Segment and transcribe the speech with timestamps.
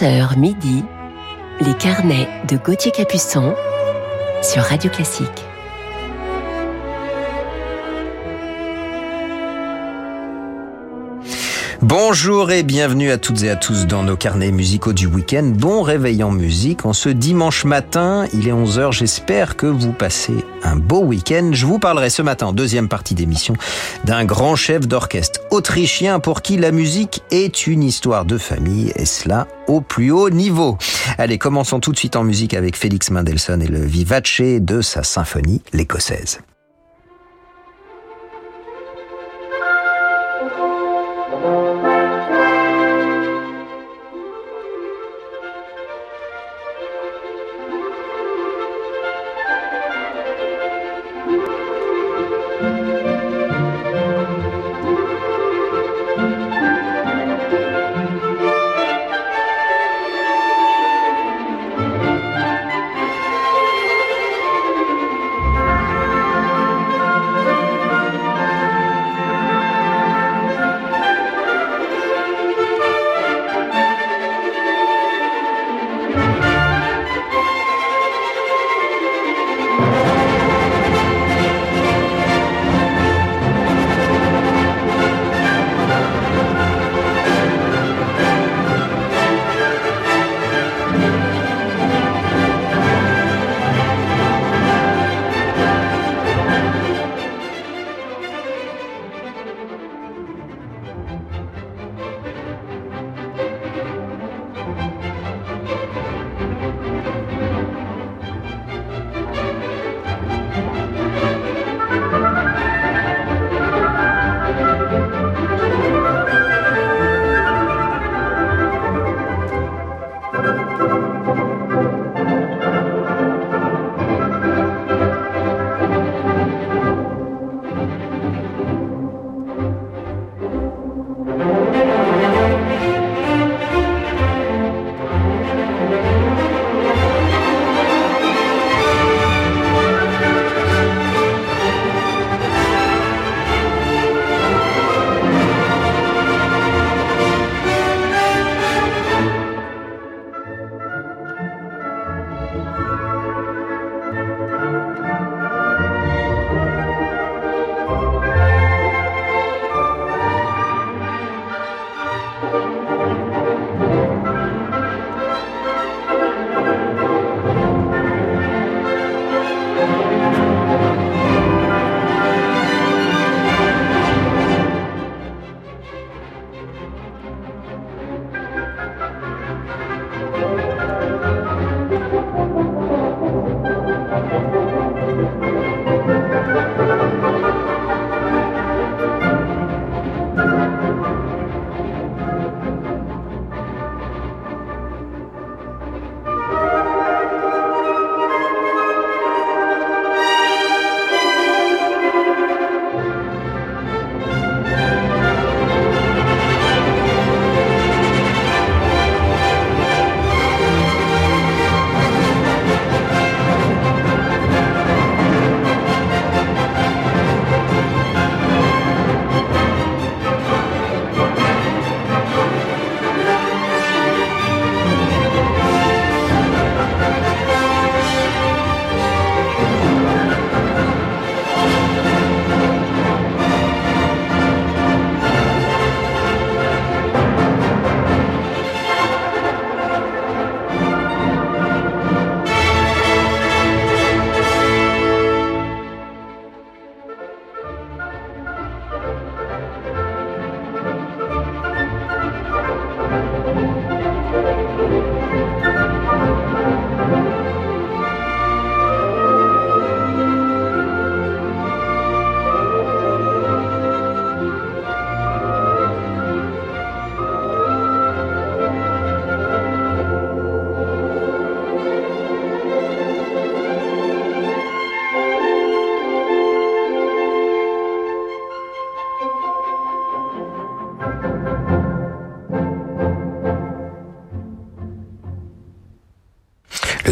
[0.00, 0.82] 11h midi,
[1.60, 3.54] les carnets de Gauthier Capuçon
[4.42, 5.28] sur Radio Classique.
[11.82, 15.52] Bonjour et bienvenue à toutes et à tous dans nos carnets musicaux du week-end.
[15.54, 16.86] Bon réveil en musique.
[16.86, 18.92] En ce dimanche matin, il est 11h.
[18.92, 21.50] J'espère que vous passez un beau week-end.
[21.52, 23.54] Je vous parlerai ce matin, deuxième partie d'émission,
[24.04, 29.04] d'un grand chef d'orchestre autrichien pour qui la musique est une histoire de famille et
[29.04, 30.78] cela au plus haut niveau.
[31.18, 35.02] Allez, commençons tout de suite en musique avec Félix Mendelssohn et le vivace de sa
[35.02, 36.40] symphonie, l'écossaise.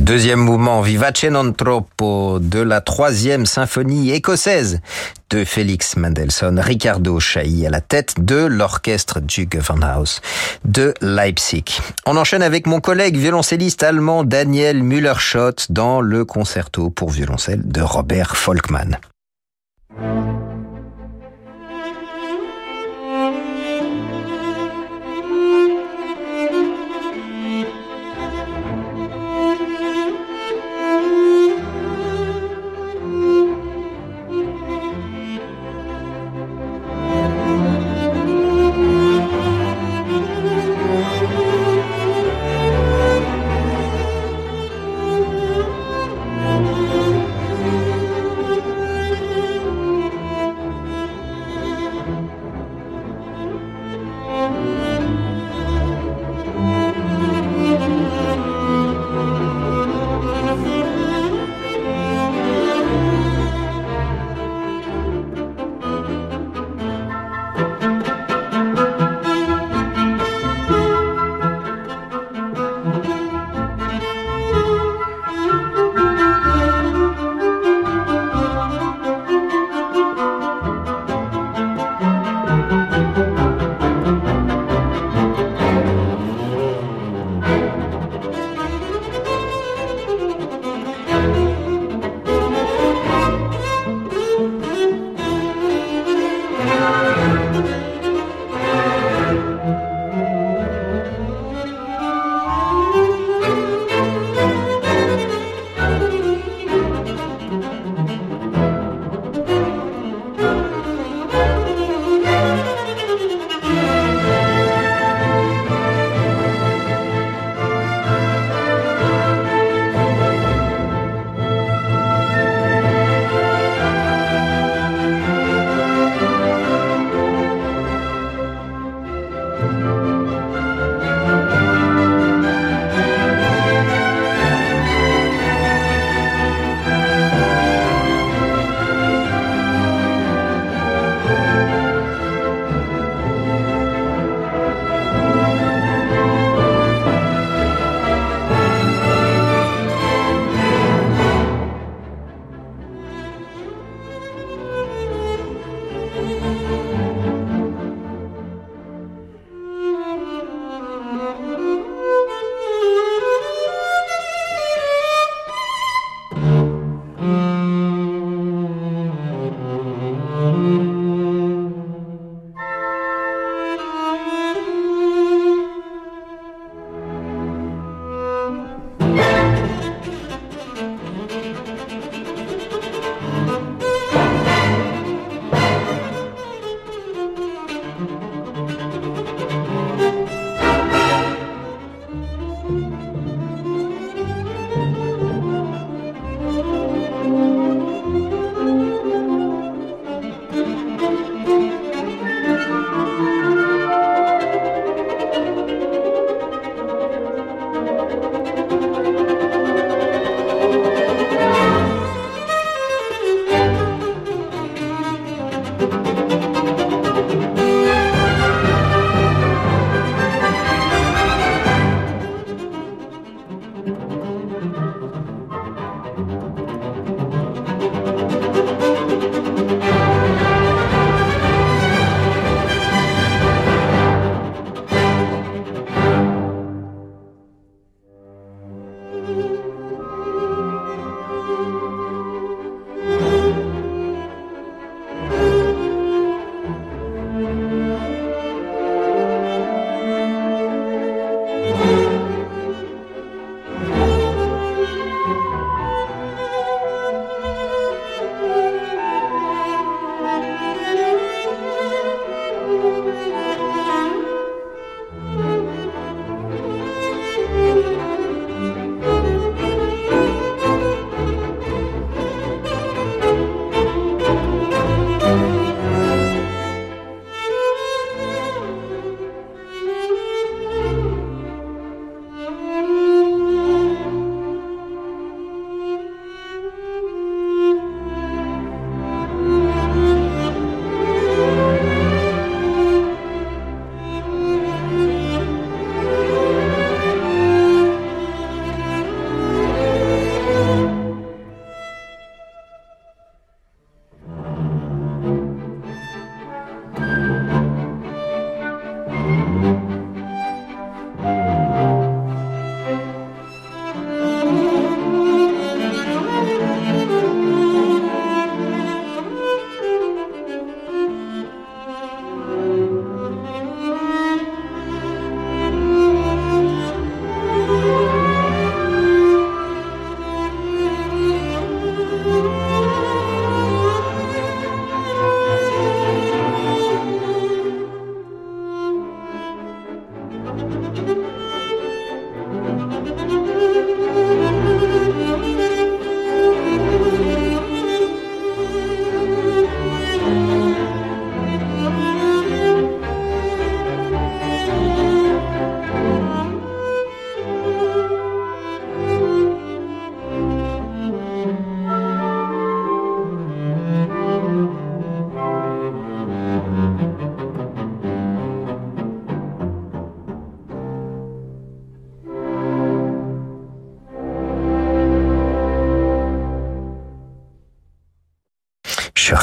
[0.08, 4.80] Deuxième mouvement, Vivace non troppo, de la troisième symphonie écossaise
[5.28, 10.22] de Félix Mendelssohn, Ricardo Chailly à la tête de l'orchestre du Gewandhaus
[10.64, 11.82] de Leipzig.
[12.06, 17.82] On enchaîne avec mon collègue violoncelliste allemand Daniel Müller-Schott dans le concerto pour violoncelle de
[17.82, 18.96] Robert Volkmann.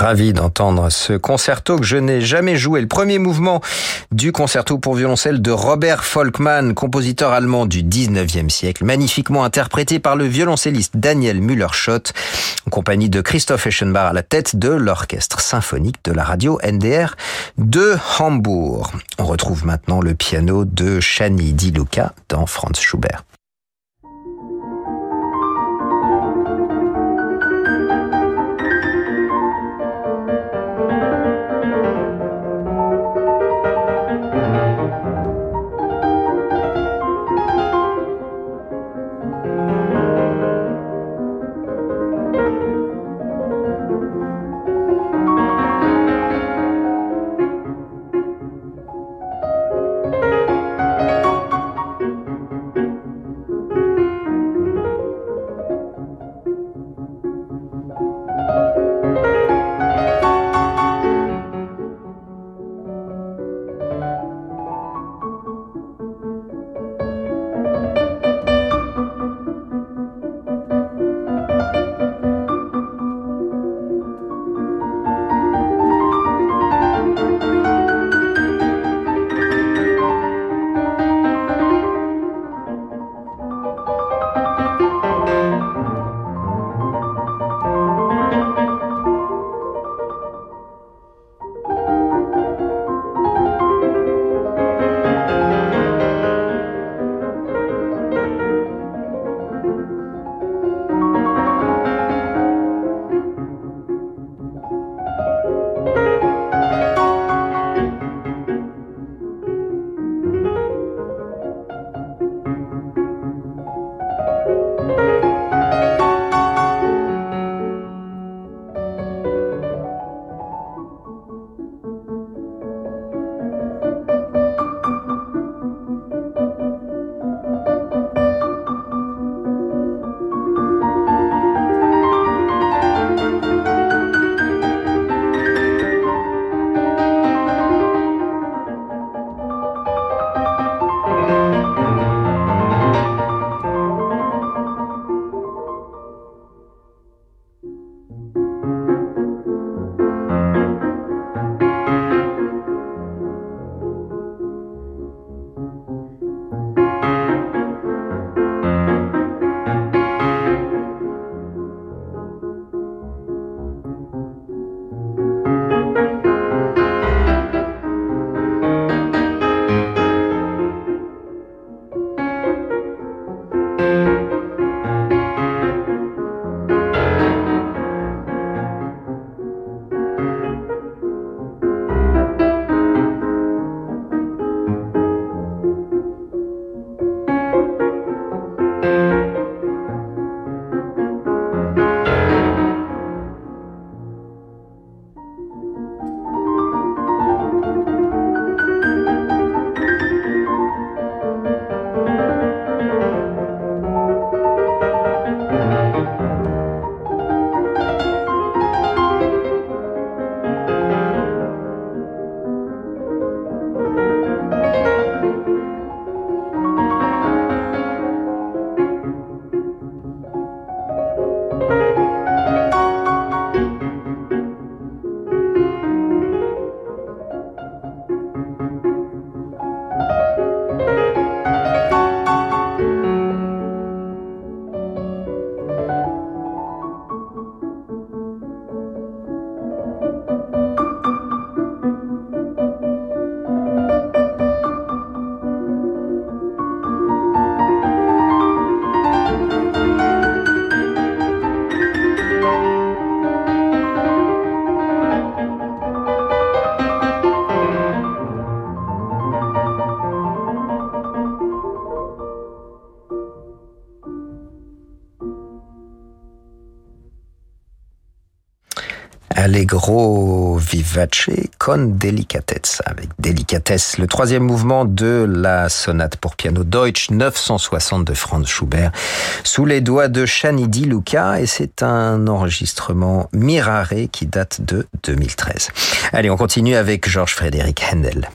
[0.05, 2.79] Ravi d'entendre ce concerto que je n'ai jamais joué.
[2.79, 3.59] Le premier mouvement
[4.11, 10.15] du concerto pour violoncelle de Robert Volkmann, compositeur allemand du 19e siècle, magnifiquement interprété par
[10.15, 12.13] le violoncelliste Daniel Müller-Schott,
[12.67, 17.15] en compagnie de Christoph Eschenbach à la tête de l'orchestre symphonique de la radio NDR
[17.57, 18.91] de Hambourg.
[19.17, 23.23] On retrouve maintenant le piano de Shani Di Luca dans Franz Schubert.
[269.65, 277.09] Allegro vivace con delicatezza, avec délicatesse, le troisième mouvement de la sonate pour piano Deutsch
[277.09, 278.91] 960 de Franz Schubert,
[279.43, 285.69] sous les doigts de Chanidi Luca, et c'est un enregistrement Mirare qui date de 2013.
[286.13, 288.29] Allez, on continue avec Georges Frédéric Händel.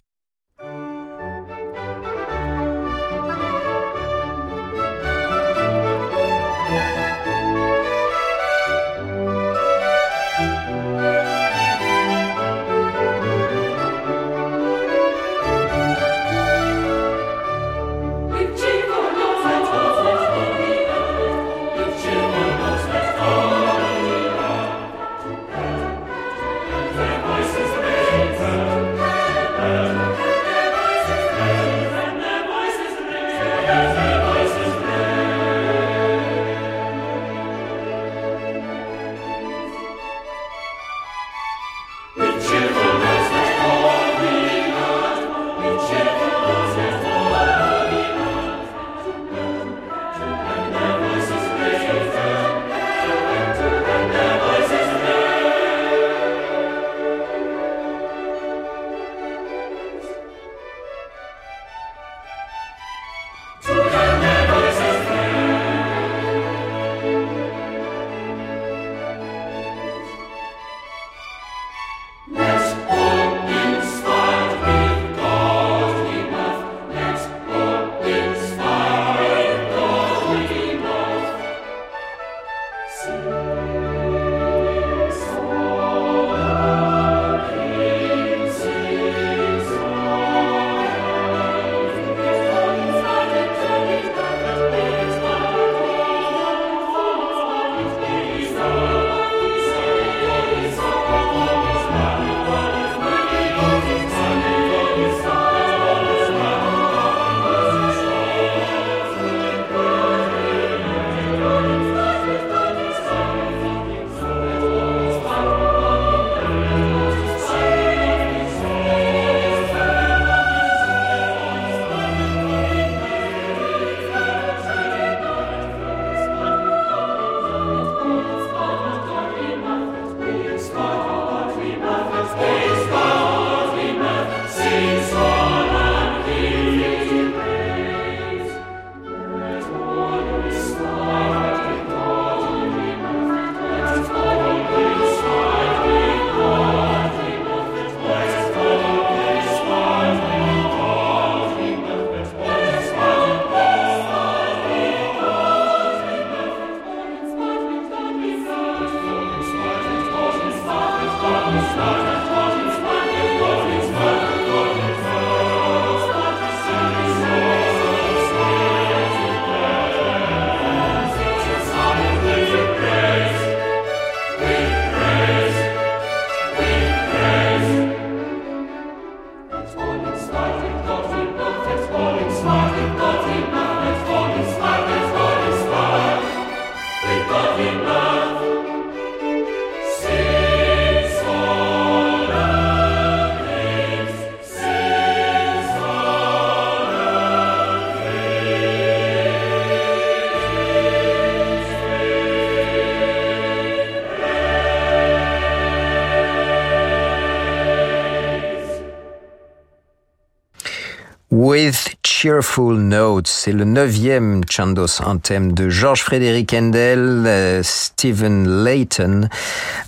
[211.50, 219.28] With Cheerful Notes, c'est le neuvième Chandos Anthem de George Frédéric Handel, euh, Stephen Layton,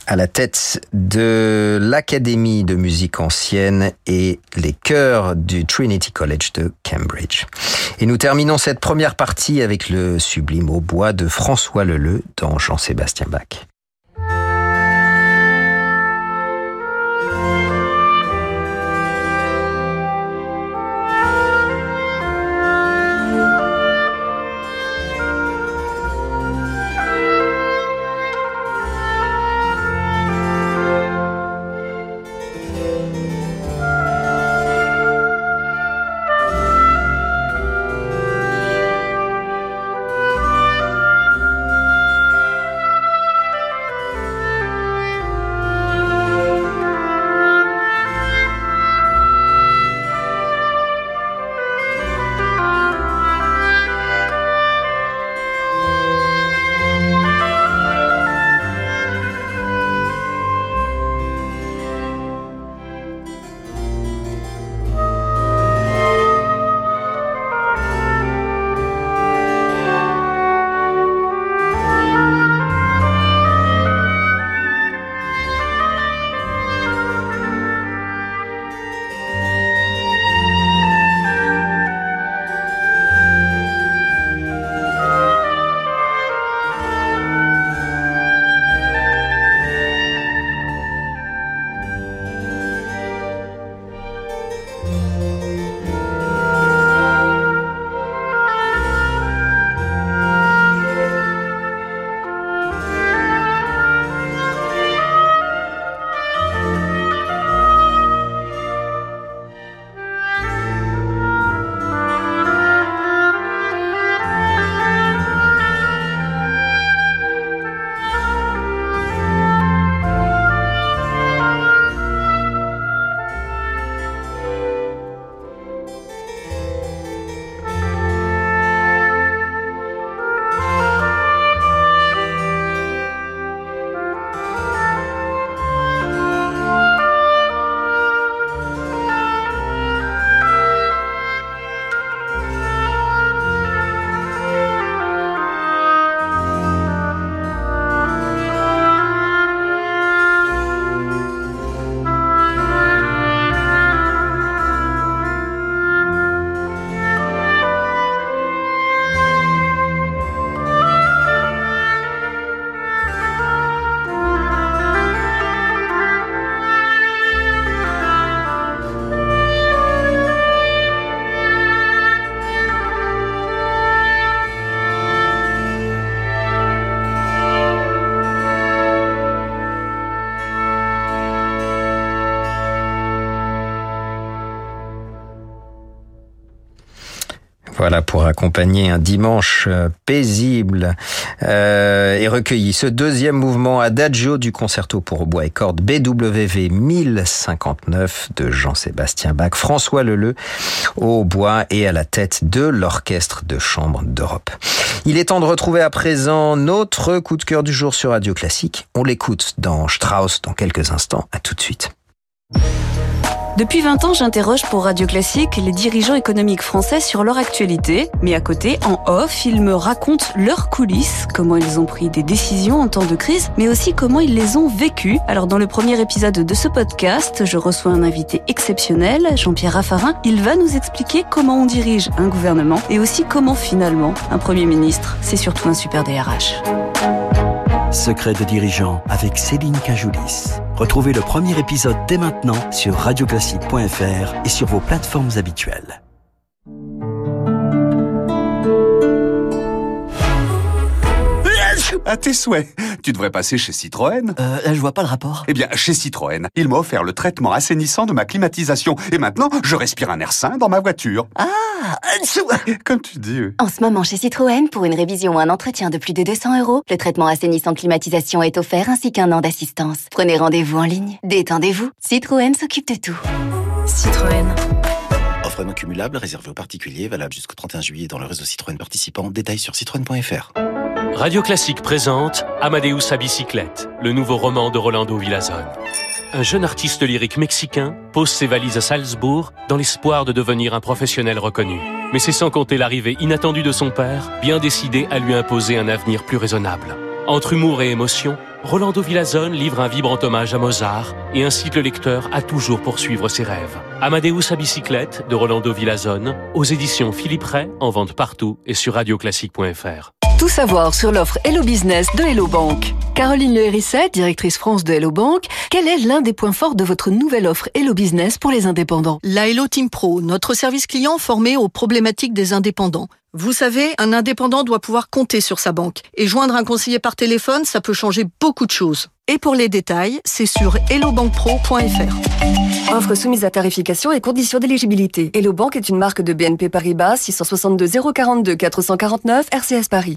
[0.08, 6.72] à la tête de l'Académie de musique ancienne et les chœurs du Trinity College de
[6.82, 7.44] Cambridge.
[8.00, 12.58] Et nous terminons cette première partie avec le sublime au bois de François Leleu dans
[12.58, 13.68] Jean-Sébastien Bach.
[188.58, 190.96] Un dimanche euh, paisible
[191.42, 192.72] euh, et recueilli.
[192.72, 199.54] Ce deuxième mouvement Adagio du concerto pour bois et cordes BWV 1059 de Jean-Sébastien Bach,
[199.54, 200.34] François Leleu
[200.96, 204.50] au bois et à la tête de l'orchestre de chambre d'Europe.
[205.06, 208.34] Il est temps de retrouver à présent notre coup de cœur du jour sur Radio
[208.34, 208.86] Classique.
[208.94, 211.26] On l'écoute dans Strauss dans quelques instants.
[211.32, 211.90] À tout de suite.
[213.62, 218.34] Depuis 20 ans, j'interroge pour Radio Classique les dirigeants économiques français sur leur actualité, mais
[218.34, 222.80] à côté, en off, ils me racontent leurs coulisses, comment ils ont pris des décisions
[222.80, 225.20] en temps de crise, mais aussi comment ils les ont vécues.
[225.28, 230.14] Alors dans le premier épisode de ce podcast, je reçois un invité exceptionnel, Jean-Pierre Raffarin.
[230.24, 234.66] Il va nous expliquer comment on dirige un gouvernement et aussi comment finalement un Premier
[234.66, 236.54] ministre, c'est surtout un super DRH.
[237.92, 240.48] Secret de dirigeant avec Céline Cajoulis.
[240.82, 246.02] Retrouvez le premier épisode dès maintenant sur radioclassique.fr et sur vos plateformes habituelles.
[252.04, 252.68] À tes souhaits.
[253.02, 254.34] Tu devrais passer chez Citroën.
[254.38, 255.44] Euh, je vois pas le rapport.
[255.46, 258.96] Eh bien, chez Citroën, il m'a offert le traitement assainissant de ma climatisation.
[259.12, 261.28] Et maintenant, je respire un air sain dans ma voiture.
[261.36, 261.46] Ah
[262.84, 263.40] Comme tu dis.
[263.58, 266.60] En ce moment, chez Citroën, pour une révision ou un entretien de plus de 200
[266.60, 270.06] euros, le traitement assainissant climatisation est offert ainsi qu'un an d'assistance.
[270.10, 271.18] Prenez rendez-vous en ligne.
[271.22, 271.90] Détendez-vous.
[272.00, 273.18] Citroën s'occupe de tout.
[273.86, 274.46] Citroën.
[275.44, 279.30] Offre non cumulable réservée aux particuliers, valable jusqu'au 31 juillet dans le réseau Citroën participant.
[279.30, 280.52] Détails sur citroën.fr.
[281.14, 285.66] Radio Classique présente Amadeus à bicyclette, le nouveau roman de Rolando Villazone.
[286.32, 290.80] Un jeune artiste lyrique mexicain pose ses valises à Salzbourg dans l'espoir de devenir un
[290.80, 291.78] professionnel reconnu.
[292.12, 295.88] Mais c'est sans compter l'arrivée inattendue de son père, bien décidé à lui imposer un
[295.88, 296.96] avenir plus raisonnable.
[297.28, 301.82] Entre humour et émotion, Rolando Villazone livre un vibrant hommage à Mozart et incite le
[301.82, 303.78] lecteur à toujours poursuivre ses rêves.
[304.00, 308.94] Amadeus à bicyclette de Rolando Villazone, aux éditions Philippe Ray, en vente partout et sur
[308.94, 310.12] radioclassique.fr.
[310.42, 312.96] Tout savoir sur l'offre Hello Business de Hello Bank.
[313.14, 316.82] Caroline Le Hérisset, directrice France de Hello Bank, quel est l'un des points forts de
[316.82, 319.20] votre nouvelle offre Hello Business pour les indépendants?
[319.22, 323.06] La Hello Team Pro, notre service client formé aux problématiques des indépendants.
[323.32, 326.00] Vous savez, un indépendant doit pouvoir compter sur sa banque.
[326.16, 329.10] Et joindre un conseiller par téléphone, ça peut changer beaucoup de choses.
[329.28, 332.92] Et pour les détails, c'est sur hellobankpro.fr.
[332.92, 335.30] Offre soumise à tarification et conditions d'éligibilité.
[335.34, 340.16] Hello Bank est une marque de BNP Paribas 662 042 449 RCS Paris.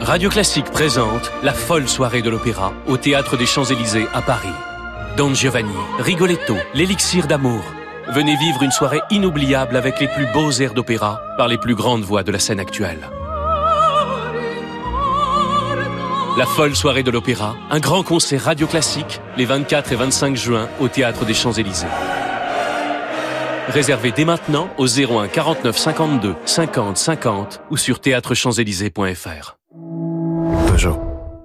[0.00, 4.48] Radio Classique présente la folle soirée de l'opéra au Théâtre des Champs-Élysées à Paris.
[5.16, 7.62] Don Giovanni, Rigoletto, l'élixir d'amour.
[8.08, 12.02] Venez vivre une soirée inoubliable avec les plus beaux airs d'opéra par les plus grandes
[12.02, 13.10] voix de la scène actuelle.
[16.36, 20.68] La folle soirée de l'opéra, un grand concert radio classique les 24 et 25 juin
[20.78, 21.86] au Théâtre des Champs-Élysées.
[23.68, 29.56] Réservez dès maintenant au 01 49 52 50 50 ou sur théâtrechamps-élysées.fr.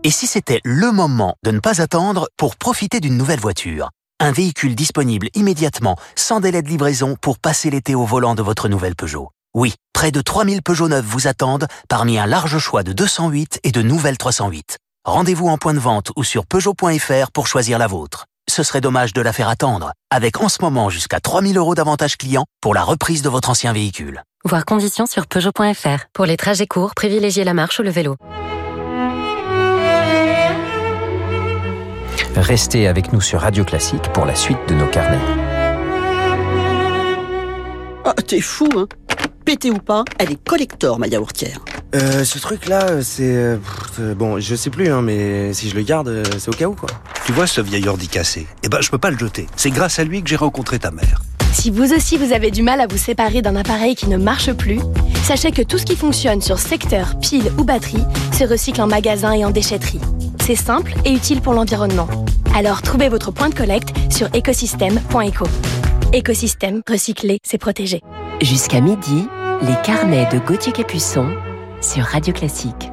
[0.04, 3.89] Et si c'était le moment de ne pas attendre pour profiter d'une nouvelle voiture?
[4.20, 8.67] Un véhicule disponible immédiatement, sans délai de livraison pour passer l'été au volant de votre
[8.67, 9.30] nouvelle Peugeot.
[9.54, 13.72] Oui, près de 3000 Peugeot neufs vous attendent parmi un large choix de 208 et
[13.72, 14.78] de nouvelles 308.
[15.06, 18.26] Rendez-vous en point de vente ou sur Peugeot.fr pour choisir la vôtre.
[18.50, 22.17] Ce serait dommage de la faire attendre, avec en ce moment jusqu'à 3000 euros d'avantage
[22.17, 24.24] client pour la reprise de votre ancien véhicule.
[24.44, 26.06] Voir conditions sur Peugeot.fr.
[26.13, 28.17] Pour les trajets courts, privilégiez la marche ou le vélo.
[32.36, 35.20] Restez avec nous sur Radio Classique pour la suite de nos carnets.
[38.06, 38.88] Ah, t'es fou, hein
[39.46, 41.60] Pété ou pas, elle est collector, ma yaourtière.
[41.94, 43.24] Euh, ce truc-là, c'est...
[43.36, 46.54] euh, pff, bon, je sais plus, hein, mais si je le garde, euh, c'est au
[46.54, 46.89] cas où, quoi.
[47.26, 48.48] Tu vois ce vieil ordi cassé?
[48.63, 49.48] Eh ben, je peux pas le jeter.
[49.56, 51.22] C'est grâce à lui que j'ai rencontré ta mère.
[51.54, 54.54] Si vous aussi vous avez du mal à vous séparer d'un appareil qui ne marche
[54.54, 54.80] plus,
[55.26, 58.04] sachez que tout ce qui fonctionne sur secteur, pile ou batterie
[58.38, 60.00] se recycle en magasin et en déchetterie.
[60.41, 62.08] C'est simple et utile pour l'environnement.
[62.56, 65.45] Alors trouvez votre point de collecte sur écosystème.eco.
[66.13, 68.01] Écosystème, recycler, c'est protéger.
[68.41, 69.27] Jusqu'à midi,
[69.62, 71.30] les carnets de Gauthier Capuçon
[71.80, 72.90] sur Radio Classique.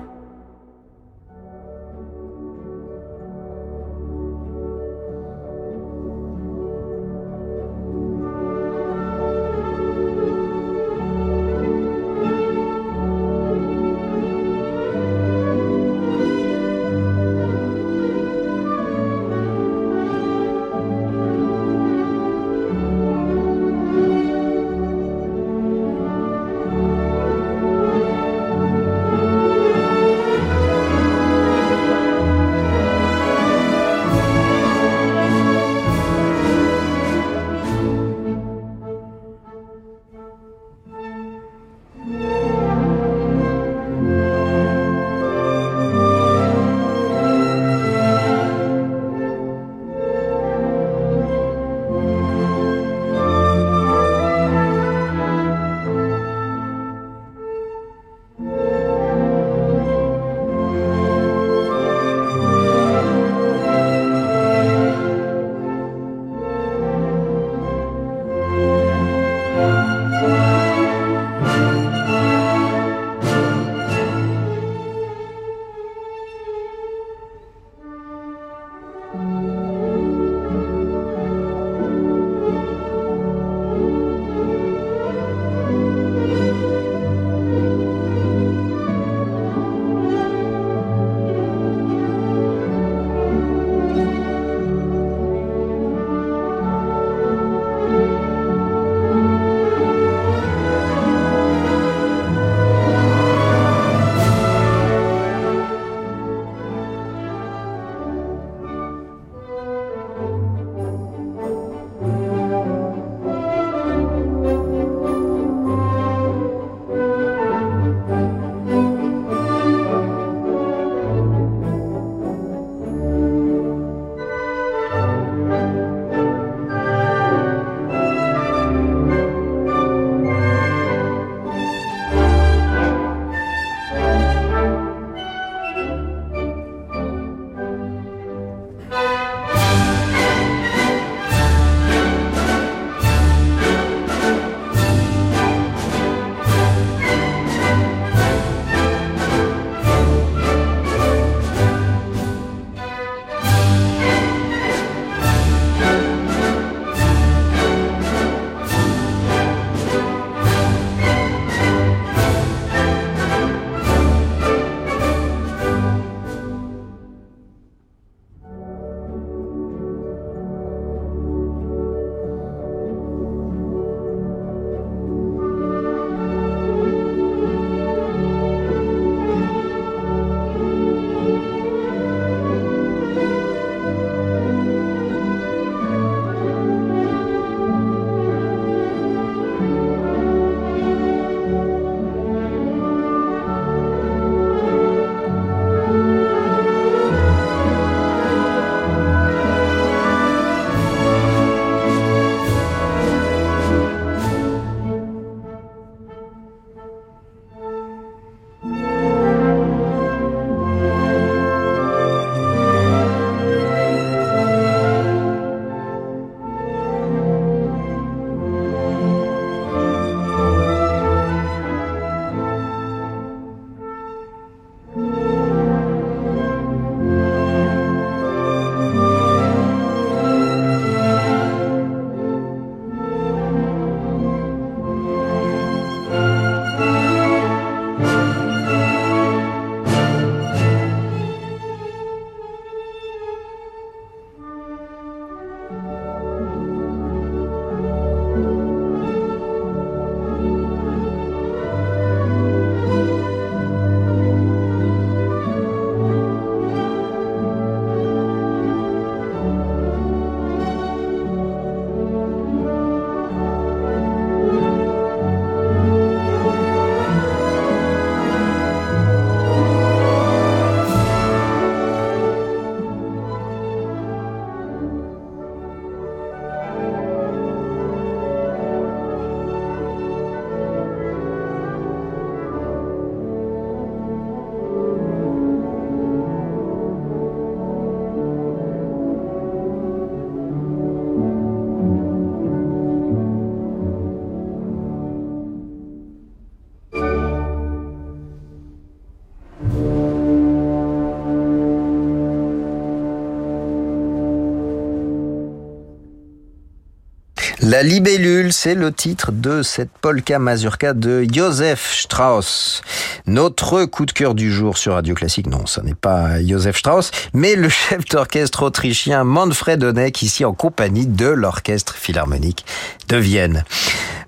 [307.79, 312.83] La libellule, c'est le titre de cette polka mazurka de Joseph Strauss.
[313.29, 317.13] Notre coup de cœur du jour sur Radio Classique, non, ce n'est pas Joseph Strauss,
[317.35, 322.67] mais le chef d'orchestre autrichien Manfred Honeck, ici en compagnie de l'orchestre philharmonique
[323.07, 323.63] de Vienne.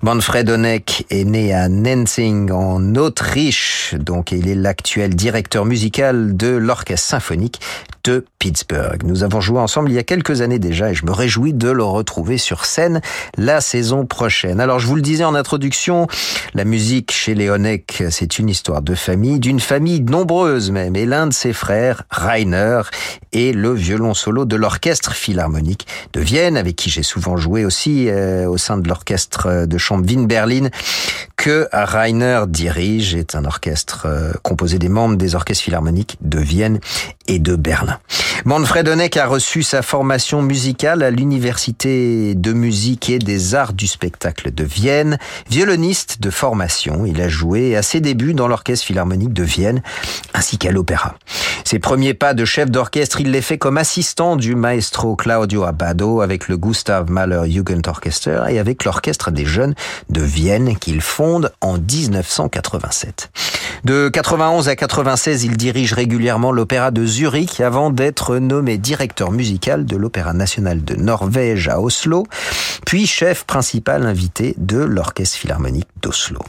[0.01, 6.47] Manfred Honeck est né à Nenzing en Autriche, donc il est l'actuel directeur musical de
[6.47, 7.59] l'orchestre symphonique
[8.03, 9.03] de Pittsburgh.
[9.03, 11.69] Nous avons joué ensemble il y a quelques années déjà et je me réjouis de
[11.69, 13.01] le retrouver sur scène
[13.37, 14.59] la saison prochaine.
[14.59, 16.07] Alors je vous le disais en introduction,
[16.53, 20.95] la musique chez Honeck, c'est une histoire de famille, d'une famille nombreuse même.
[20.95, 22.81] Et l'un de ses frères, Rainer,
[23.33, 28.09] est le violon solo de l'orchestre philharmonique de Vienne, avec qui j'ai souvent joué aussi
[28.09, 30.69] euh, au sein de l'orchestre de chambre Wien-Berlin
[31.37, 36.79] que Rainer dirige, est un orchestre euh, composé des membres des orchestres philharmoniques de Vienne
[37.27, 37.90] et de Berlin.
[38.43, 43.85] Manfred Honeck a reçu sa formation musicale à l'Université de musique et des arts du
[43.85, 45.19] spectacle de Vienne.
[45.49, 49.83] Violoniste de formation, il a joué à ses débuts dans l'orchestre philharmonique de Vienne
[50.33, 51.15] ainsi qu'à l'opéra.
[51.65, 56.21] Ses premiers pas de chef d'orchestre, il les fait comme assistant du maestro Claudio Abbado
[56.21, 59.75] avec le Gustav Mahler Jugendorchester et avec l'orchestre des jeunes
[60.09, 63.29] de Vienne qu'il fonde en 1987.
[63.83, 69.85] De 91 à 96, il dirige régulièrement l'opéra de Zurich avant d'être nommé directeur musical
[69.85, 72.25] de l'Opéra national de Norvège à Oslo,
[72.85, 76.41] puis chef principal invité de l'Orchestre philharmonique d'Oslo.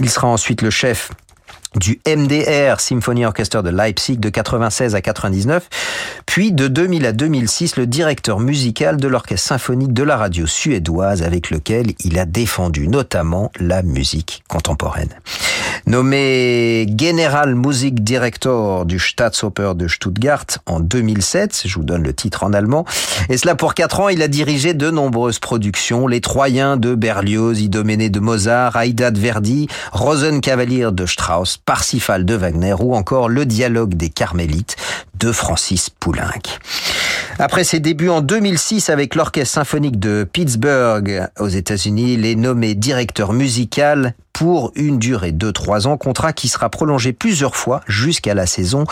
[0.00, 1.10] Il sera ensuite le chef
[1.76, 5.68] du MDR Symphony Orchestra de Leipzig de 96 à 99,
[6.26, 11.22] puis de 2000 à 2006 le directeur musical de l'orchestre symphonique de la radio suédoise
[11.22, 15.10] avec lequel il a défendu notamment la musique contemporaine.
[15.86, 22.44] Nommé General Music Director du Staatsoper de Stuttgart en 2007, je vous donne le titre
[22.44, 22.84] en allemand,
[23.28, 27.60] et cela pour quatre ans, il a dirigé de nombreuses productions, Les Troyens de Berlioz,
[27.60, 33.46] Idoménée de Mozart, Aïda de Verdi, Rosenkavalier de Strauss, Parsifal de Wagner ou encore Le
[33.46, 34.76] Dialogue des Carmélites
[35.18, 36.24] de Francis Poulenc.
[37.38, 42.74] Après ses débuts en 2006 avec l'Orchestre symphonique de Pittsburgh aux États-Unis, il est nommé
[42.74, 48.34] directeur musical pour une durée de trois ans, contrat qui sera prolongé plusieurs fois jusqu'à
[48.34, 48.84] la saison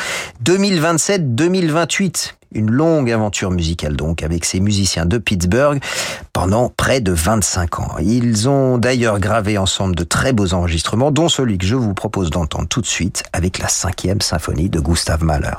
[0.44, 2.34] 2027-2028.
[2.54, 5.82] Une longue aventure musicale donc avec ces musiciens de Pittsburgh
[6.32, 7.96] pendant près de 25 ans.
[8.00, 12.30] Ils ont d'ailleurs gravé ensemble de très beaux enregistrements, dont celui que je vous propose
[12.30, 15.56] d'entendre tout de suite avec la cinquième symphonie de Gustav Mahler.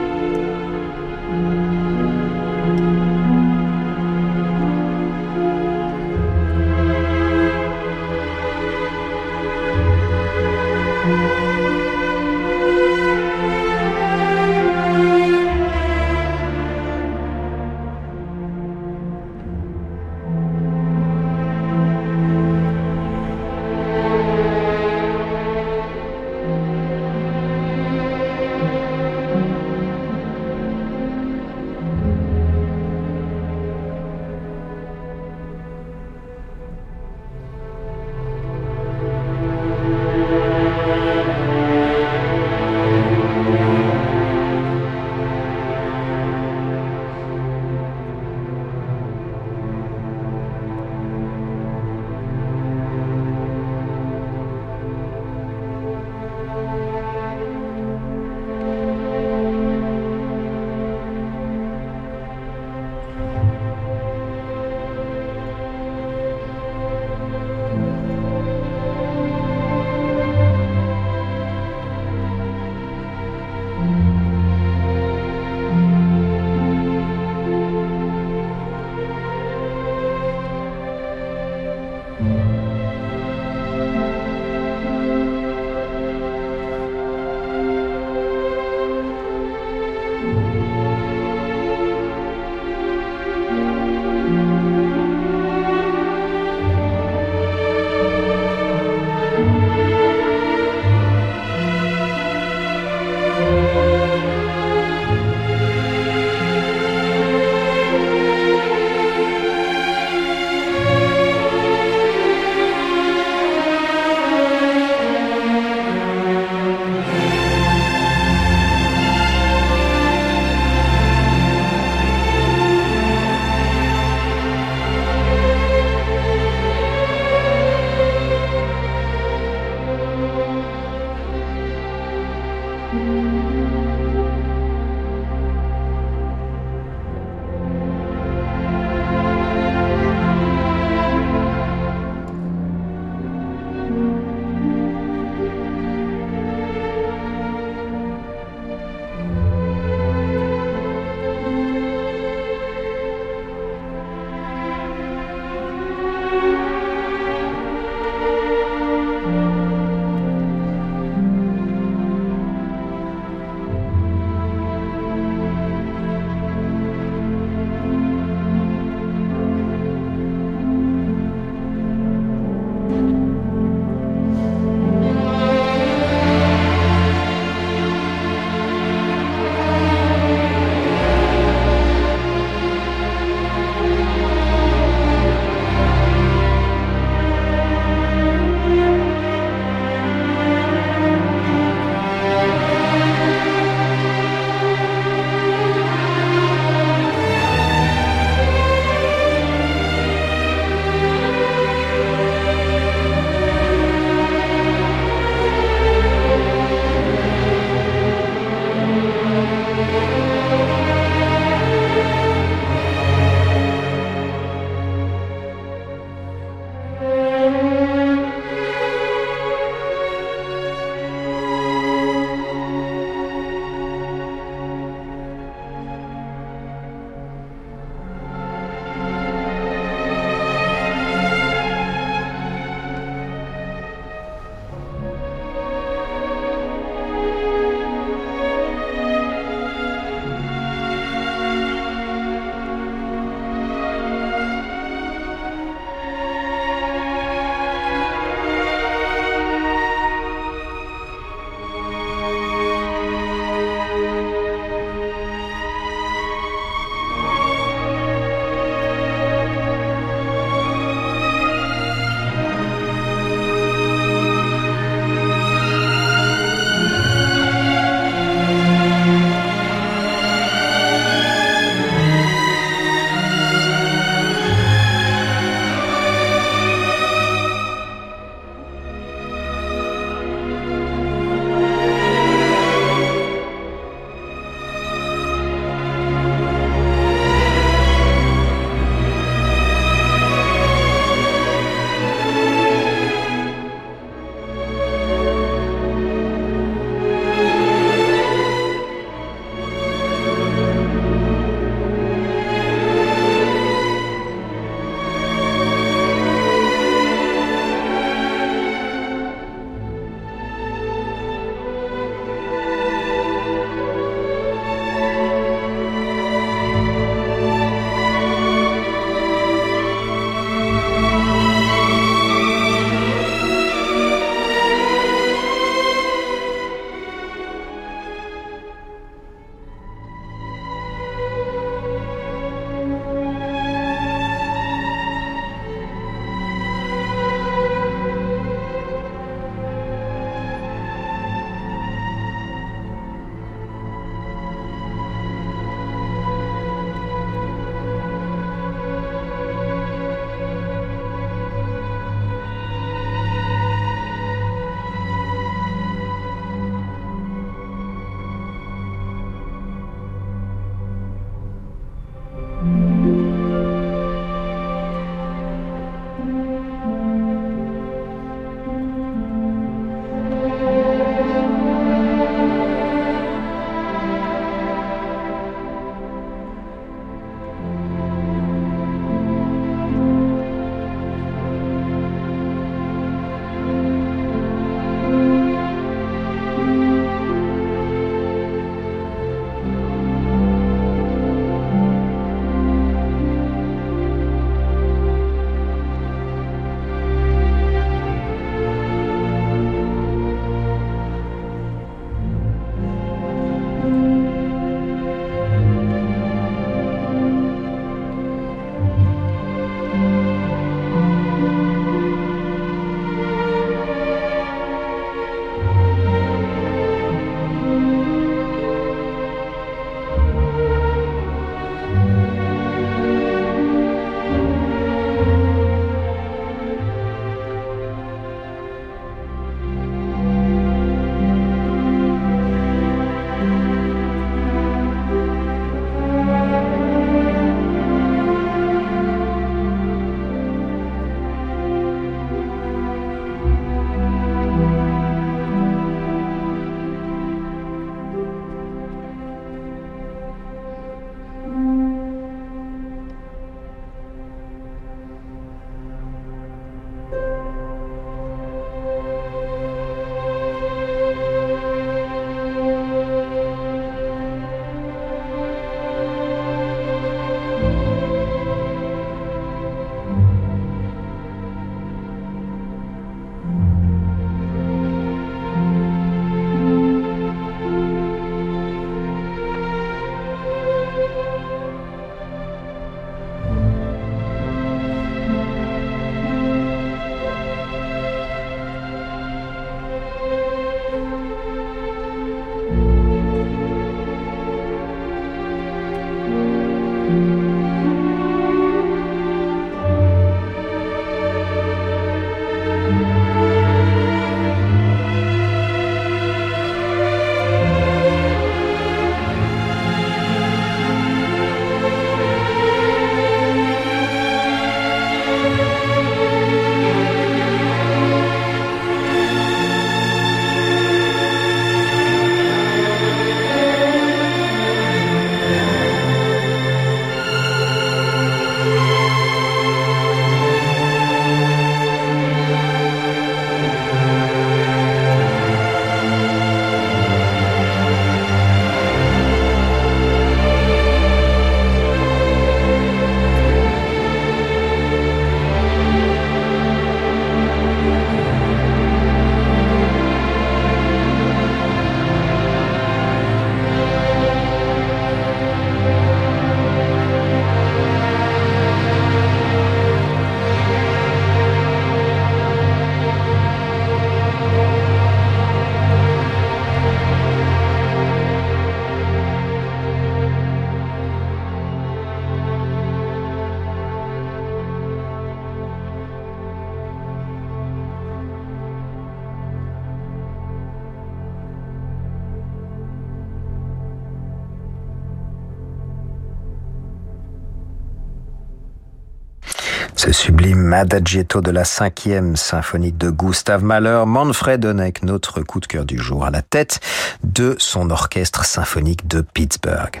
[590.80, 595.98] Adagietto de la cinquième symphonie de Gustav Mahler, Manfred Honeck, notre coup de cœur du
[595.98, 596.80] jour, à la tête
[597.22, 600.00] de son orchestre symphonique de Pittsburgh.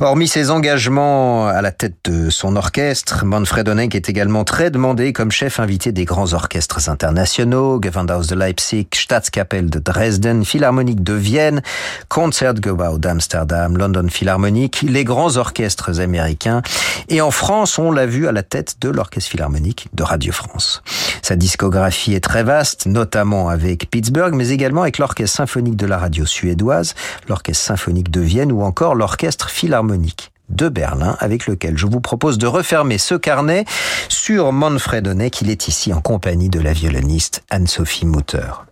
[0.00, 5.12] Hormis ses engagements à la tête de son orchestre, Manfred Honeck est également très demandé
[5.12, 11.12] comme chef invité des grands orchestres internationaux, Gewandhaus de Leipzig, Staatskapelle de Dresden, Philharmonique de
[11.12, 11.62] Vienne,
[12.08, 16.62] Concertgebouw d'Amsterdam, London Philharmonic, les grands orchestres américains.
[17.08, 20.82] Et en France, on l'a vu à la tête de l'orchestre philharmonique de Radio France.
[21.22, 25.98] Sa discographie est très vaste, notamment avec Pittsburgh, mais également avec l'orchestre symphonique de la
[25.98, 26.94] radio suédoise,
[27.28, 29.81] l'orchestre symphonique de Vienne ou encore l'orchestre philharmonique
[30.48, 33.64] de Berlin, avec lequel je vous propose de refermer ce carnet
[34.08, 35.40] sur Manfred Honeck.
[35.40, 38.71] Il est ici en compagnie de la violoniste Anne-Sophie Mutter.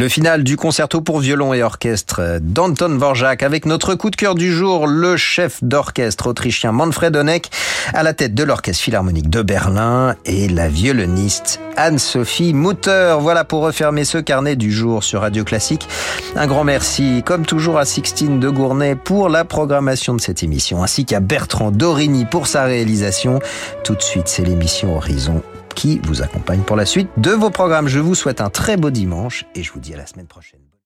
[0.00, 4.34] Le final du concerto pour violon et orchestre d'Anton Dvorak avec notre coup de cœur
[4.34, 7.50] du jour, le chef d'orchestre autrichien Manfred Honeck
[7.92, 13.18] à la tête de l'Orchestre Philharmonique de Berlin et la violoniste Anne-Sophie Mutter.
[13.20, 15.86] Voilà pour refermer ce carnet du jour sur Radio Classique.
[16.34, 20.82] Un grand merci, comme toujours, à Sixtine de Gournay pour la programmation de cette émission,
[20.82, 23.38] ainsi qu'à Bertrand Dorigny pour sa réalisation.
[23.84, 25.42] Tout de suite, c'est l'émission Horizon
[25.74, 27.88] qui vous accompagne pour la suite de vos programmes.
[27.88, 30.69] Je vous souhaite un très beau dimanche et je vous dis à la semaine prochaine.